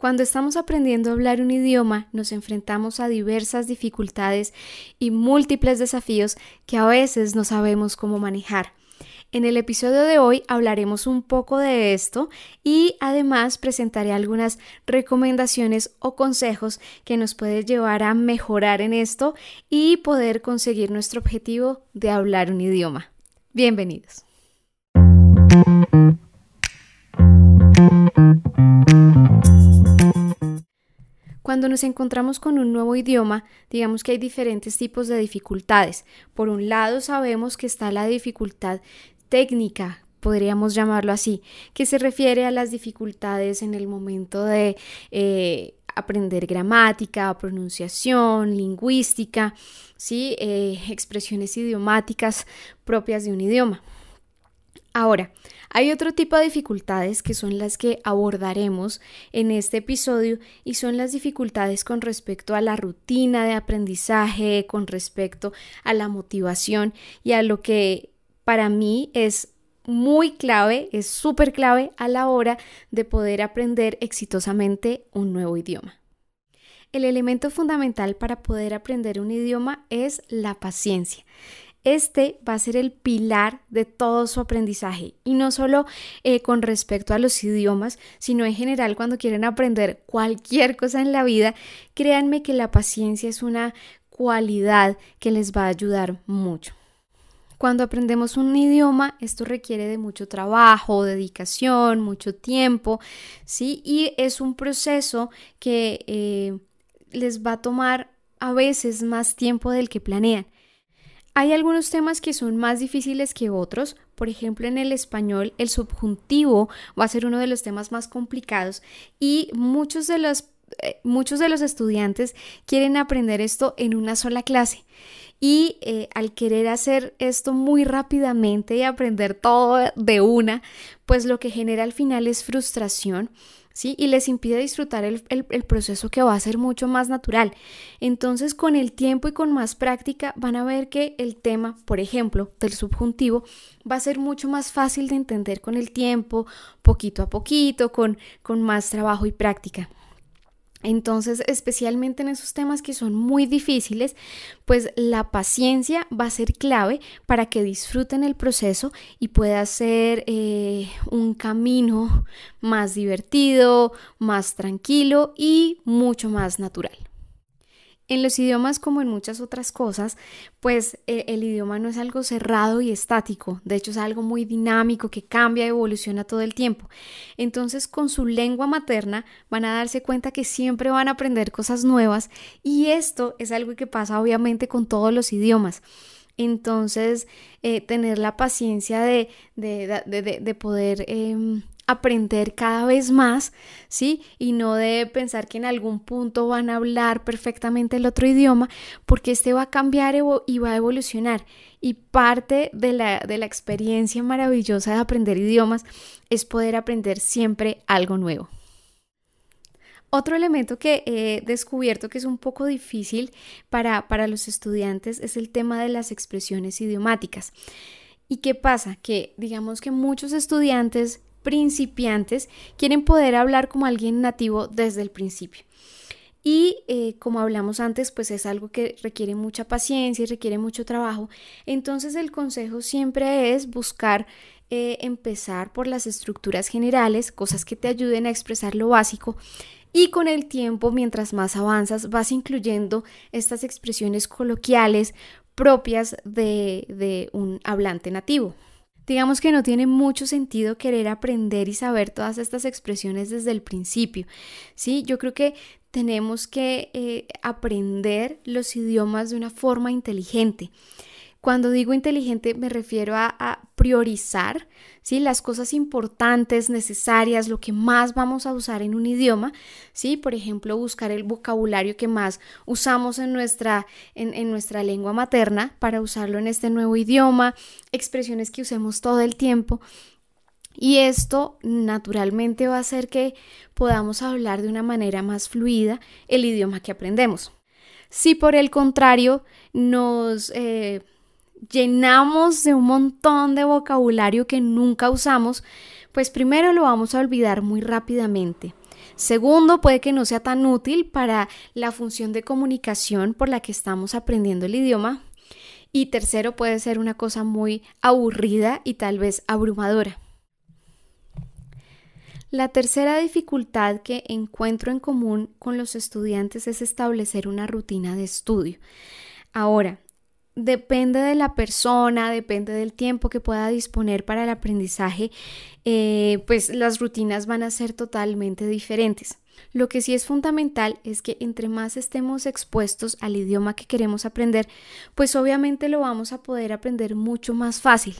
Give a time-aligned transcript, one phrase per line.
[0.00, 4.54] Cuando estamos aprendiendo a hablar un idioma, nos enfrentamos a diversas dificultades
[4.98, 8.72] y múltiples desafíos que a veces no sabemos cómo manejar.
[9.30, 12.30] En el episodio de hoy hablaremos un poco de esto
[12.64, 19.34] y además presentaré algunas recomendaciones o consejos que nos pueden llevar a mejorar en esto
[19.68, 23.12] y poder conseguir nuestro objetivo de hablar un idioma.
[23.52, 24.24] Bienvenidos.
[31.60, 36.06] Cuando nos encontramos con un nuevo idioma, digamos que hay diferentes tipos de dificultades.
[36.32, 38.80] Por un lado, sabemos que está la dificultad
[39.28, 41.42] técnica, podríamos llamarlo así,
[41.74, 44.78] que se refiere a las dificultades en el momento de
[45.10, 49.54] eh, aprender gramática, pronunciación, lingüística,
[49.98, 50.36] ¿sí?
[50.38, 52.46] Eh, expresiones idiomáticas
[52.86, 53.82] propias de un idioma.
[54.92, 55.32] Ahora,
[55.70, 59.00] hay otro tipo de dificultades que son las que abordaremos
[59.32, 64.88] en este episodio y son las dificultades con respecto a la rutina de aprendizaje, con
[64.88, 65.52] respecto
[65.84, 68.10] a la motivación y a lo que
[68.44, 69.54] para mí es
[69.86, 72.58] muy clave, es súper clave a la hora
[72.90, 76.00] de poder aprender exitosamente un nuevo idioma.
[76.92, 81.24] El elemento fundamental para poder aprender un idioma es la paciencia.
[81.84, 85.86] Este va a ser el pilar de todo su aprendizaje y no solo
[86.24, 91.12] eh, con respecto a los idiomas, sino en general cuando quieren aprender cualquier cosa en
[91.12, 91.54] la vida,
[91.94, 93.74] créanme que la paciencia es una
[94.10, 96.74] cualidad que les va a ayudar mucho.
[97.56, 103.00] Cuando aprendemos un idioma, esto requiere de mucho trabajo, dedicación, mucho tiempo,
[103.44, 103.82] ¿sí?
[103.84, 106.58] Y es un proceso que eh,
[107.12, 110.46] les va a tomar a veces más tiempo del que planean.
[111.34, 113.96] Hay algunos temas que son más difíciles que otros.
[114.14, 118.08] Por ejemplo, en el español el subjuntivo va a ser uno de los temas más
[118.08, 118.82] complicados
[119.18, 120.44] y muchos de los,
[120.82, 122.34] eh, muchos de los estudiantes
[122.66, 124.84] quieren aprender esto en una sola clase.
[125.42, 130.62] Y eh, al querer hacer esto muy rápidamente y aprender todo de una,
[131.06, 133.30] pues lo que genera al final es frustración
[133.72, 133.94] ¿sí?
[133.98, 137.52] Y les impide disfrutar el, proceso que va a ser mucho más natural.
[138.00, 142.00] Entonces, con el tiempo y con más práctica, van a ver que el tema, por
[142.00, 143.44] ejemplo, del subjuntivo,
[143.90, 146.46] va a ser mucho más fácil de entender con el tiempo,
[146.82, 149.88] poquito a poquito, con, con más trabajo y práctica.
[150.82, 154.16] Entonces, especialmente en esos temas que son muy difíciles,
[154.64, 160.24] pues la paciencia va a ser clave para que disfruten el proceso y pueda ser
[160.26, 162.24] eh, un camino
[162.60, 167.09] más divertido, más tranquilo y mucho más natural.
[168.10, 170.18] En los idiomas, como en muchas otras cosas,
[170.58, 174.44] pues e, el, idioma no es algo cerrado y estático, de hecho es algo muy
[174.44, 176.90] dinámico que cambia y evoluciona todo el tiempo.
[177.36, 181.84] Entonces, con su lengua materna van a darse cuenta que siempre van a aprender cosas
[181.84, 182.30] nuevas
[182.64, 185.80] y esto es algo que pasa obviamente con todos los idiomas.
[186.36, 187.28] Entonces,
[187.62, 193.52] eh, tener la paciencia de, de, poder em, aprender cada vez más,
[193.88, 194.22] ¿sí?
[194.38, 198.68] Y no de pensar que en algún punto van a hablar perfectamente el otro idioma,
[199.06, 200.14] porque este va a cambiar
[200.46, 201.44] y va a evolucionar.
[201.80, 205.84] Y parte de la, de la experiencia maravillosa de aprender idiomas
[206.28, 208.48] es poder aprender siempre algo nuevo.
[210.10, 213.30] Otro elemento que he descubierto que es un poco difícil
[213.68, 217.52] para, para los estudiantes es el tema de las expresiones idiomáticas.
[218.28, 218.96] ¿Y qué pasa?
[218.96, 225.64] Que digamos que muchos estudiantes principiantes quieren poder hablar como alguien nativo desde el principio.
[226.42, 230.84] Y eh, como hablamos antes, pues es algo que requiere mucha paciencia y requiere mucho
[230.84, 231.28] trabajo.
[231.66, 234.26] Entonces el consejo siempre es buscar
[234.70, 239.36] eh, empezar por las estructuras generales, cosas que te ayuden a expresar lo básico.
[239.92, 245.14] Y con el tiempo, mientras más avanzas, vas incluyendo estas expresiones coloquiales
[245.56, 248.54] propias de un hablante nativo.
[249.10, 253.60] Digamos que no tiene mucho sentido querer aprender y saber todas estas expresiones desde el
[253.60, 254.24] principio.
[254.76, 255.54] Sí, yo creo que
[255.90, 260.70] tenemos que eh, aprender los idiomas de una forma inteligente.
[261.40, 264.68] Cuando digo inteligente me refiero a, priorizar
[265.00, 265.20] ¿sí?
[265.20, 269.54] las cosas importantes, necesarias, lo que más vamos a usar en un idioma.
[269.94, 270.18] ¿sí?
[270.18, 275.74] Por ejemplo, buscar el vocabulario que más usamos en nuestra, en, en nuestra lengua materna
[275.78, 277.54] para usarlo en este nuevo idioma,
[277.90, 279.80] expresiones que usemos todo el tiempo.
[280.74, 283.34] Y esto naturalmente va a hacer que
[283.74, 287.52] podamos hablar de una manera más fluida el idioma que aprendemos.
[288.08, 291.02] Si por el contrario nos eh,
[291.68, 295.62] llenamos de un montón de vocabulario que nunca usamos,
[296.12, 298.74] pues primero lo vamos a olvidar muy rápidamente.
[299.16, 303.72] Segundo, puede que no sea tan útil para la función de comunicación por la que
[303.72, 305.22] estamos aprendiendo el idioma.
[305.92, 310.18] Y tercero, puede ser una cosa muy aburrida y tal vez abrumadora.
[312.50, 318.24] La tercera dificultad que encuentro en común con los estudiantes es establecer una rutina de
[318.24, 318.78] estudio.
[319.52, 320.00] Ahora,
[320.64, 325.30] depende de la persona, depende del tiempo que pueda disponer para el aprendizaje,
[325.84, 329.38] eh, pues las rutinas van a ser totalmente diferentes.
[329.72, 334.24] Lo que sí es fundamental es que entre más estemos expuestos al idioma que queremos
[334.24, 334.68] aprender,
[335.14, 338.16] pues obviamente lo vamos a poder aprender mucho más fácil.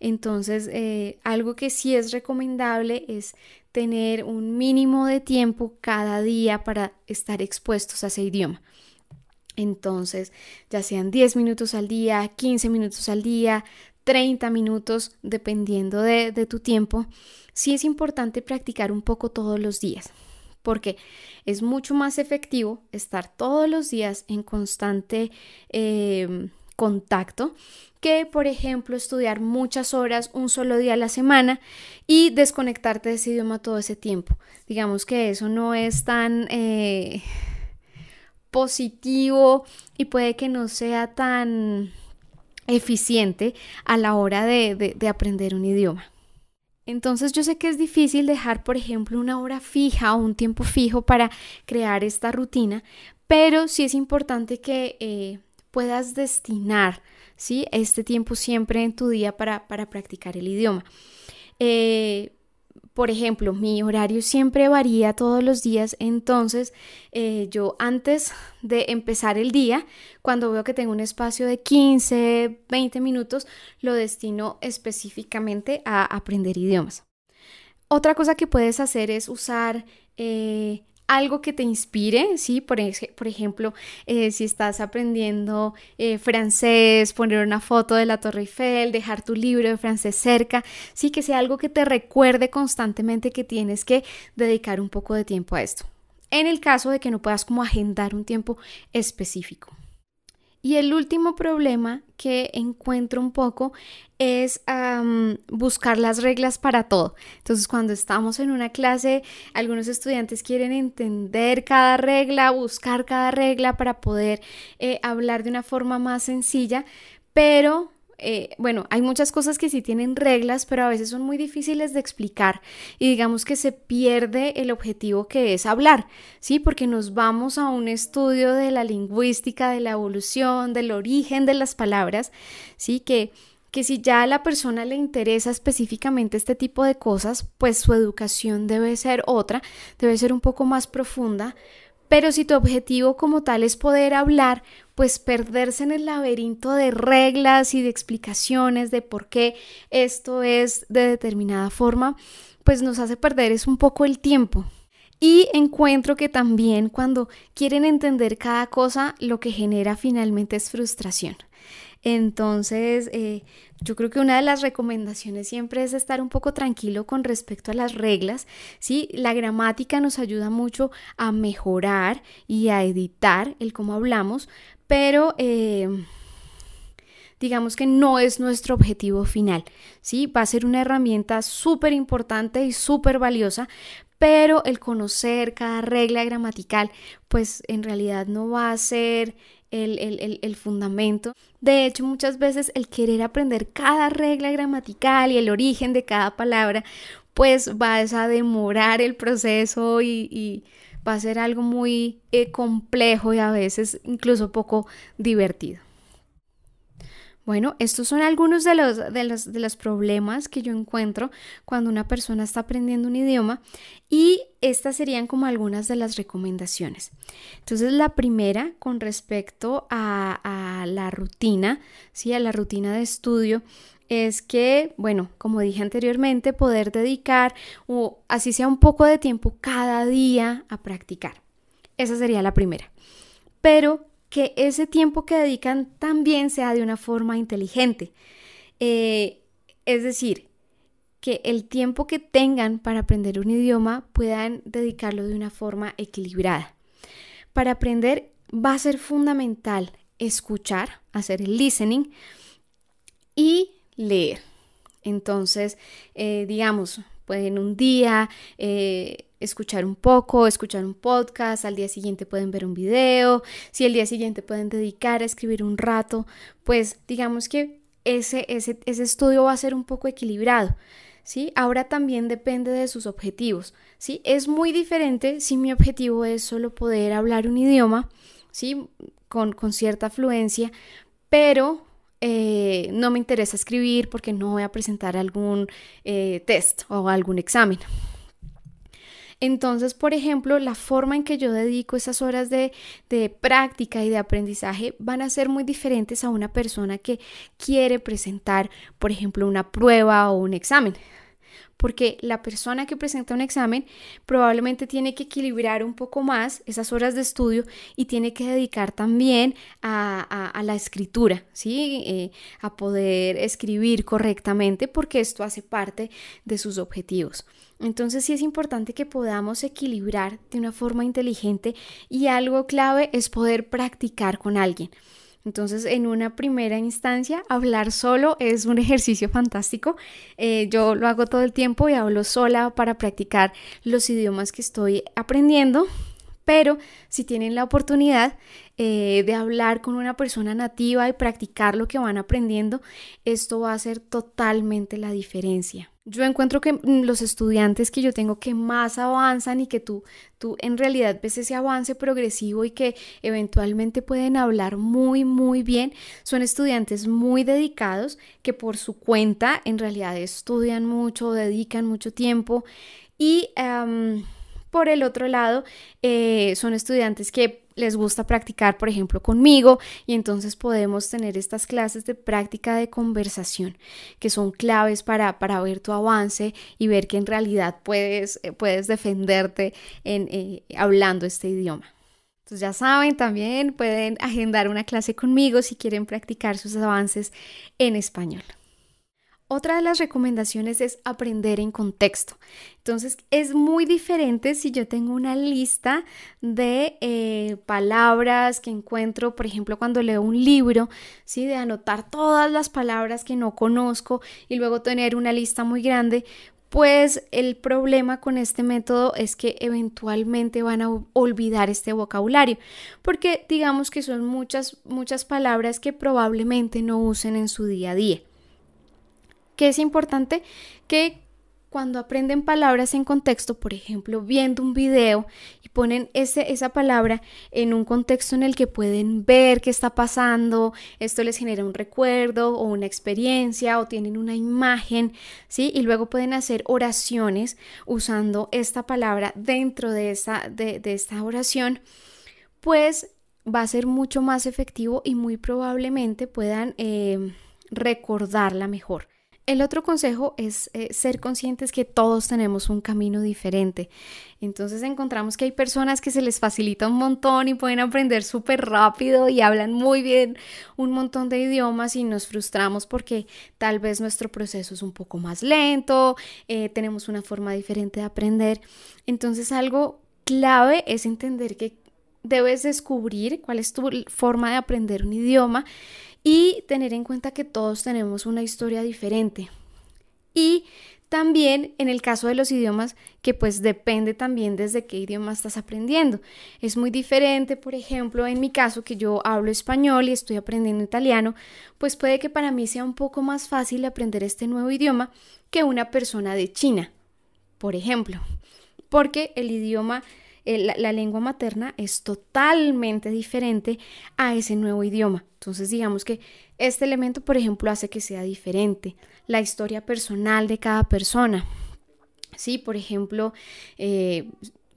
[0.00, 3.34] Entonces, eh, algo que sí es recomendable es
[3.72, 8.60] tener un mínimo de tiempo cada día para estar expuestos a ese idioma.
[9.56, 10.32] Entonces,
[10.70, 13.64] ya sean 10 minutos al día, 15 minutos al día,
[14.04, 17.06] 30 minutos, dependiendo de, tu tiempo,
[17.52, 20.10] sí es importante practicar un poco todos los días
[20.62, 20.96] porque
[21.44, 25.32] es mucho más efectivo estar todos los días en constante
[25.70, 27.56] eh, contacto
[28.02, 31.60] que, por ejemplo, estudiar muchas horas un solo día a la semana
[32.08, 34.36] y desconectarte de ese idioma todo ese tiempo.
[34.66, 37.22] Digamos que eso no es tan eh,
[38.52, 39.64] positivo
[39.98, 41.90] y puede que no sea tan
[42.68, 43.54] eficiente
[43.84, 46.12] a la hora de aprender un idioma.
[46.86, 50.64] Entonces yo sé que es difícil dejar, por ejemplo, una hora fija o un tiempo
[50.64, 51.30] fijo para
[51.64, 52.82] crear esta rutina,
[53.26, 55.38] pero sí es importante que eh,
[55.70, 57.02] puedas destinar
[57.36, 57.66] ¿sí?
[57.70, 60.84] este tiempo siempre en tu día para, practicar el idioma.
[61.60, 62.32] Eh,
[62.94, 66.72] por ejemplo, mi horario siempre varía todos los días, entonces
[67.12, 69.86] eh, yo antes de empezar el día,
[70.20, 73.46] cuando veo que tengo un espacio de 15, 20 minutos,
[73.80, 77.04] lo destino específicamente a aprender idiomas.
[77.88, 79.84] Otra cosa que puedes hacer es usar
[80.16, 80.84] eh,
[81.16, 82.60] algo que te inspire, ¿sí?
[82.60, 82.78] Por,
[83.14, 83.74] por ejemplo,
[84.06, 89.34] eh, si estás aprendiendo eh, francés, poner una foto de la Torre Eiffel, dejar tu
[89.34, 90.64] libro de francés cerca,
[90.94, 94.04] sí, que sea algo que te recuerde constantemente que tienes que
[94.36, 95.84] dedicar un poco de tiempo a esto.
[96.30, 98.56] En el caso de que no puedas como agendar un tiempo
[98.92, 99.76] específico.
[100.64, 103.72] Y el último problema que encuentro un poco
[104.18, 104.60] es
[105.50, 107.16] buscar las reglas para todo.
[107.38, 109.24] Entonces, cuando estamos en una clase,
[109.54, 114.40] algunos estudiantes quieren entender cada regla, buscar cada regla para poder
[114.78, 116.84] eh, hablar de una forma más sencilla,
[117.32, 121.36] pero eh, bueno, hay muchas cosas que sí tienen reglas, pero a veces son muy
[121.36, 122.62] difíciles de explicar
[122.98, 126.06] y digamos que se pierde el objetivo que es hablar,
[126.40, 126.58] ¿sí?
[126.58, 131.54] Porque nos vamos a un estudio de la lingüística, de la evolución, del origen de
[131.54, 132.32] las palabras,
[132.76, 133.00] ¿sí?
[133.00, 133.32] Que
[133.72, 137.94] que si ya a la persona le interesa específicamente este tipo de cosas, pues su
[137.94, 139.62] educación debe ser otra,
[139.98, 141.56] debe ser un poco más profunda,
[142.12, 144.62] pero si tu objetivo como tal es poder hablar,
[144.94, 149.54] pues perderse en el laberinto de reglas y de explicaciones de por qué
[149.88, 152.16] esto es de determinada forma,
[152.64, 154.66] pues nos hace perder es un poco el tiempo.
[155.20, 161.38] Y encuentro que también cuando quieren entender cada cosa, lo que genera finalmente es frustración.
[162.02, 163.42] Entonces, eh,
[163.80, 167.70] yo creo que una de las recomendaciones siempre es estar un poco tranquilo con respecto
[167.70, 168.46] a las reglas,
[168.80, 169.08] ¿sí?
[169.12, 174.48] La gramática nos ayuda mucho a mejorar y a editar el cómo hablamos,
[174.86, 175.34] pero...
[175.38, 175.88] Eh,
[177.42, 179.64] digamos que no es nuestro objetivo final,
[180.00, 180.28] ¿sí?
[180.28, 183.68] Va a ser una herramienta súper importante y súper valiosa,
[184.18, 186.92] pero el conocer cada regla gramatical,
[187.26, 189.34] pues en realidad no va a ser
[189.72, 191.34] el, fundamento.
[191.60, 196.36] De hecho, muchas veces el querer aprender cada regla gramatical y el origen de cada
[196.36, 196.84] palabra,
[197.34, 200.64] pues va a demorar el proceso y,
[201.06, 204.86] va a ser algo muy eh, complejo y a veces incluso poco
[205.18, 205.80] divertido.
[207.44, 211.32] Bueno, estos son algunos de los, de, los, de los problemas que yo encuentro
[211.64, 213.60] cuando una persona está aprendiendo un idioma
[214.08, 217.10] y estas serían como algunas de las recomendaciones.
[217.58, 221.80] Entonces, la primera con respecto a, la rutina,
[222.12, 222.32] ¿sí?
[222.32, 223.62] a la rutina de estudio,
[224.08, 227.54] es que, bueno, como dije anteriormente, poder dedicar
[227.86, 231.42] o así sea un poco de tiempo cada día a practicar.
[231.96, 232.90] Esa sería la primera.
[233.60, 238.14] Pero que ese tiempo que dedican también sea de una forma inteligente.
[238.80, 239.42] Eh,
[239.84, 240.48] es decir,
[241.20, 246.74] que el tiempo que tengan para aprender un idioma puedan dedicarlo de una forma equilibrada.
[247.52, 252.10] Para aprender va a ser fundamental escuchar, hacer el listening
[253.36, 254.40] y leer.
[255.02, 255.76] Entonces,
[256.14, 262.26] eh, digamos, Pueden un día eh, escuchar un poco, escuchar un podcast, al día siguiente
[262.26, 266.26] pueden ver un video, si el día siguiente pueden dedicar a escribir un rato,
[266.64, 270.76] pues digamos que ese, ese, ese estudio va a ser un poco equilibrado.
[271.24, 271.52] ¿Sí?
[271.54, 274.20] Ahora también depende de sus objetivos, ¿sí?
[274.24, 278.08] Es muy diferente si mi objetivo es solo poder hablar un idioma,
[278.50, 278.88] ¿sí?
[279.28, 280.72] Con, con cierta fluencia,
[281.28, 281.86] pero
[282.24, 285.66] eh, no me interesa escribir porque no voy a presentar algún
[286.04, 287.80] eh, test o algún examen.
[289.40, 292.72] Entonces, por ejemplo, la forma en que yo dedico esas horas de,
[293.10, 297.18] de, práctica y de aprendizaje van a ser muy diferentes a una persona que
[297.56, 300.94] quiere presentar, por ejemplo, una prueba o un examen
[301.82, 303.84] porque la persona que presenta un examen
[304.24, 307.64] probablemente tiene que equilibrar un poco más esas horas de estudio
[307.96, 312.04] y tiene que dedicar también a, la escritura, ¿sí?
[312.06, 316.08] Eh, a poder escribir correctamente porque esto hace parte
[316.44, 317.44] de sus objetivos.
[317.80, 321.74] Entonces sí es importante que podamos equilibrar de una forma inteligente
[322.08, 324.90] y algo clave es poder practicar con alguien.
[325.44, 329.96] Entonces, en una primera instancia, hablar solo es un ejercicio fantástico.
[330.36, 334.62] Eh, yo lo hago todo el tiempo y hablo sola para practicar los idiomas que
[334.62, 335.86] estoy aprendiendo.
[336.52, 336.76] Pero
[337.08, 338.36] si tienen la oportunidad
[338.76, 342.82] eh, de hablar con una persona nativa y practicar lo que van aprendiendo,
[343.24, 345.90] esto va a hacer totalmente la diferencia.
[346.04, 350.04] Yo encuentro que mm, los estudiantes que yo tengo que más avanzan y que tú,
[350.36, 355.94] tú en realidad ves ese avance progresivo y que eventualmente pueden hablar muy, muy bien,
[356.22, 362.62] son estudiantes muy dedicados que por su cuenta en realidad estudian mucho, dedican mucho tiempo
[363.16, 363.48] y...
[364.72, 365.64] por el otro lado,
[366.00, 371.66] eh, son estudiantes que les gusta practicar, por ejemplo, conmigo, y entonces podemos tener estas
[371.66, 373.76] clases de práctica de conversación
[374.18, 378.52] que son claves para, para ver tu avance y ver que en realidad puedes, eh,
[378.52, 379.74] puedes defenderte
[380.04, 381.92] en, eh, hablando este idioma.
[382.40, 387.30] Entonces ya saben, también pueden agendar una clase conmigo si quieren practicar sus avances
[387.78, 388.42] en español.
[389.54, 392.38] Otra de las recomendaciones es aprender en contexto.
[392.78, 396.06] Entonces es muy diferente si yo tengo una lista
[396.40, 400.88] de eh, palabras que encuentro, por ejemplo, cuando leo un libro,
[401.26, 401.44] ¿sí?
[401.44, 406.24] de anotar todas las palabras que no conozco y luego tener una lista muy grande.
[406.70, 412.56] Pues el problema con este método es que eventualmente van a olvidar este vocabulario,
[413.02, 417.94] porque digamos que son muchas, muchas palabras que probablemente no usen en su día a
[417.94, 418.22] día
[419.62, 420.42] que es importante
[420.88, 421.22] que
[421.70, 425.24] cuando aprenden palabras en contexto, por ejemplo, viendo un video
[425.62, 429.94] y ponen ese, esa palabra en un contexto en el que pueden ver qué está
[429.94, 435.12] pasando, esto les genera un recuerdo o una experiencia o tienen una imagen,
[435.46, 435.70] ¿sí?
[435.72, 441.78] Y luego pueden hacer oraciones usando esta palabra dentro de esta, de, esta oración,
[442.58, 443.14] pues
[443.46, 447.32] va a ser mucho más efectivo y muy probablemente puedan eh,
[447.70, 449.11] recordarla mejor.
[449.44, 453.90] El otro consejo es eh, ser conscientes que todos tenemos un camino diferente.
[454.40, 458.64] Entonces encontramos que hay personas que se les facilita un montón y pueden aprender súper
[458.66, 460.38] rápido y hablan muy bien
[460.76, 463.26] un montón de idiomas y nos frustramos porque
[463.58, 468.06] tal vez nuestro proceso es un poco más lento, eh, tenemos una forma diferente de
[468.06, 468.60] aprender.
[469.06, 471.81] Entonces algo clave es entender que
[472.22, 475.64] debes descubrir cuál es tu forma de aprender un idioma
[476.24, 479.50] y tener en cuenta que todos tenemos una historia diferente.
[480.34, 480.64] Y
[481.12, 485.58] también en el caso de los idiomas, que pues depende también desde qué idioma estás
[485.58, 486.22] aprendiendo.
[486.62, 490.82] Es muy diferente, por ejemplo, en mi caso que yo hablo español y estoy aprendiendo
[490.82, 491.34] italiano,
[491.76, 495.10] pues puede que para mí sea un poco más fácil aprender este nuevo idioma
[495.50, 496.92] que una persona de China,
[497.58, 498.22] por ejemplo,
[498.88, 500.02] porque el idioma
[500.44, 503.78] la, lengua materna es totalmente diferente
[504.16, 505.24] a ese nuevo idioma.
[505.34, 506.20] Entonces digamos que
[506.58, 508.96] este elemento, por ejemplo, hace que sea diferente.
[509.26, 511.46] La historia personal de cada persona.
[512.36, 513.32] Sí, por ejemplo,
[513.78, 514.30] eh,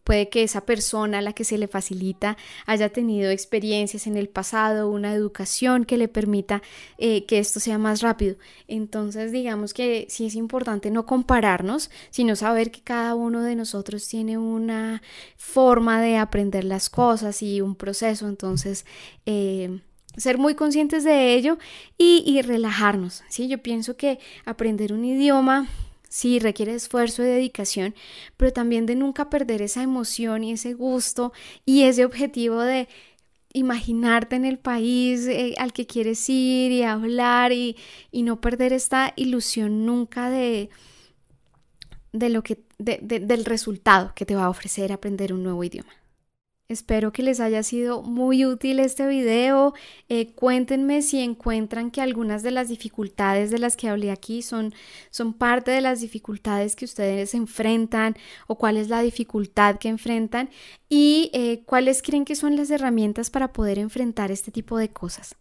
[0.05, 4.29] Puede que esa persona a la que se le facilita haya tenido experiencias en el
[4.29, 6.61] pasado, una educación que le permita
[6.99, 8.35] eh, que esto sea más rápido.
[8.67, 14.07] Entonces, digamos que sí es importante no compararnos, sino saber que cada uno de nosotros
[14.07, 15.01] tiene una
[15.37, 18.29] forma de aprender las cosas y un proceso.
[18.29, 18.85] Entonces,
[19.25, 19.81] eh,
[20.17, 21.57] ser muy conscientes de ello
[21.97, 23.23] y, y relajarnos.
[23.27, 23.47] ¿sí?
[23.47, 25.67] Yo pienso que aprender un idioma
[26.15, 27.93] Sí, requiere esfuerzo y dedicación,
[28.37, 31.33] pero también de nunca perder esa emoción y ese gusto
[31.65, 32.87] y ese objetivo de
[33.51, 37.75] imaginarte en el país eh, al que quieres ir y hablar y,
[38.13, 40.69] y no perder esta ilusión nunca de,
[42.13, 45.91] de lo que, del resultado que te va a ofrecer aprender un nuevo idioma.
[46.67, 49.75] Espero que les haya sido muy útil este video.
[50.09, 54.73] Eh, cuéntenme si encuentran que algunas de las dificultades de las que hablé aquí son,
[55.11, 58.15] son parte de las dificultades que ustedes enfrentan
[58.47, 60.49] o cuál es la dificultad que enfrentan
[60.89, 65.35] y eh, cuáles creen que son las herramientas para poder enfrentar este tipo de cosas.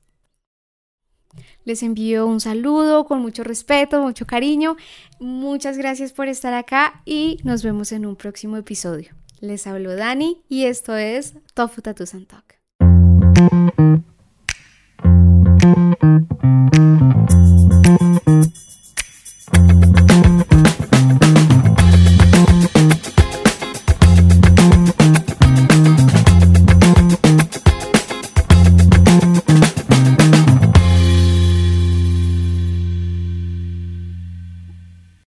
[1.64, 4.76] Les envío un saludo con mucho respeto, mucho cariño.
[5.20, 9.14] Muchas gracias por estar acá y nos vemos en un próximo episodio.
[9.44, 12.58] Les hablo Dani y esto es Tofu Tattoo Talk.